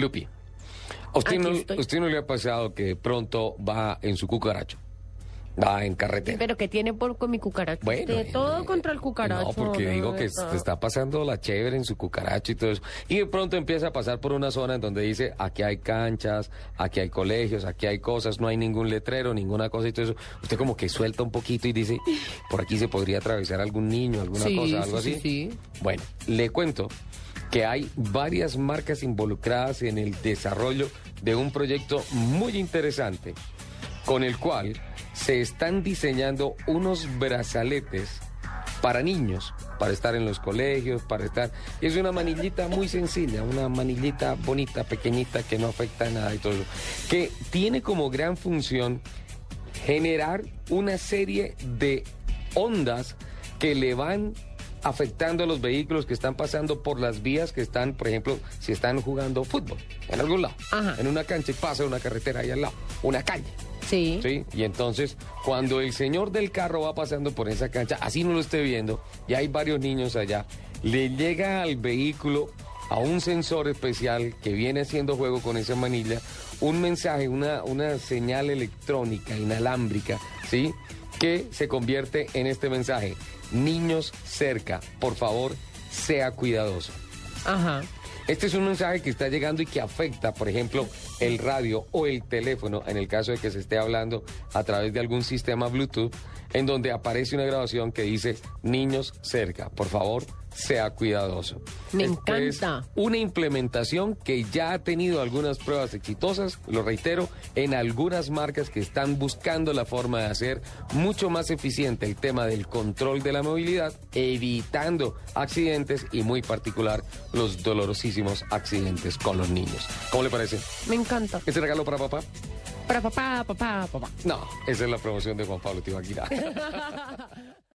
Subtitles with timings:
[0.00, 0.26] Lupi,
[1.14, 4.78] ¿a usted no, usted no le ha pasado que de pronto va en su cucaracho?
[5.60, 6.38] Va en carretera.
[6.38, 7.80] Pero que tiene por con mi cucaracho.
[7.84, 9.48] Usted, eh, todo eh, contra el cucaracho.
[9.48, 10.52] No, porque de digo que verdad.
[10.52, 12.82] se está pasando la chévere en su cucaracho y todo eso.
[13.08, 16.52] Y de pronto empieza a pasar por una zona en donde dice, aquí hay canchas,
[16.76, 20.14] aquí hay colegios, aquí hay cosas, no hay ningún letrero, ninguna cosa y todo eso.
[20.44, 21.98] Usted como que suelta un poquito y dice,
[22.48, 25.20] por aquí se podría atravesar algún niño, alguna Sí, cosa, algo sí, así.
[25.20, 25.58] sí, sí.
[25.82, 26.86] Bueno, le cuento
[27.50, 30.90] que hay varias marcas involucradas en el desarrollo
[31.22, 33.34] de un proyecto muy interesante
[34.04, 34.80] con el cual
[35.12, 38.20] se están diseñando unos brazaletes
[38.80, 41.50] para niños, para estar en los colegios, para estar...
[41.80, 46.38] Es una manillita muy sencilla, una manillita bonita, pequeñita, que no afecta a nada y
[46.38, 46.64] todo eso,
[47.10, 49.02] que tiene como gran función
[49.84, 52.04] generar una serie de
[52.54, 53.16] ondas
[53.58, 54.34] que le van
[54.82, 58.72] afectando a los vehículos que están pasando por las vías que están, por ejemplo, si
[58.72, 59.78] están jugando fútbol
[60.08, 60.96] en algún lado, Ajá.
[60.98, 63.44] en una cancha y pasa una carretera ahí al lado, una calle.
[63.88, 64.20] Sí.
[64.22, 64.44] ¿Sí?
[64.52, 68.40] Y entonces, cuando el señor del carro va pasando por esa cancha, así no lo
[68.40, 70.46] esté viendo, y hay varios niños allá,
[70.82, 72.50] le llega al vehículo
[72.90, 76.20] a un sensor especial que viene haciendo juego con esa manilla,
[76.60, 80.72] un mensaje, una, una señal electrónica inalámbrica, ¿sí?
[81.18, 83.16] Que se convierte en este mensaje.
[83.52, 85.54] Niños cerca, por favor,
[85.90, 86.92] sea cuidadoso.
[87.44, 87.82] Ajá.
[88.28, 90.86] Este es un mensaje que está llegando y que afecta, por ejemplo,
[91.18, 94.92] el radio o el teléfono, en el caso de que se esté hablando a través
[94.92, 96.14] de algún sistema Bluetooth,
[96.52, 100.24] en donde aparece una grabación que dice niños cerca, por favor,
[100.58, 101.60] sea cuidadoso.
[101.92, 102.84] Me encanta.
[102.94, 108.80] una implementación que ya ha tenido algunas pruebas exitosas, lo reitero, en algunas marcas que
[108.80, 113.42] están buscando la forma de hacer mucho más eficiente el tema del control de la
[113.42, 119.86] movilidad, evitando accidentes y muy particular los dolorosísimos accidentes con los niños.
[120.10, 120.58] ¿Cómo le parece?
[120.88, 121.40] Me encanta.
[121.46, 122.20] ¿Ese regalo para papá?
[122.88, 124.08] Para papá, papá, papá.
[124.24, 126.26] No, esa es la promoción de Juan Pablo Tibaquira.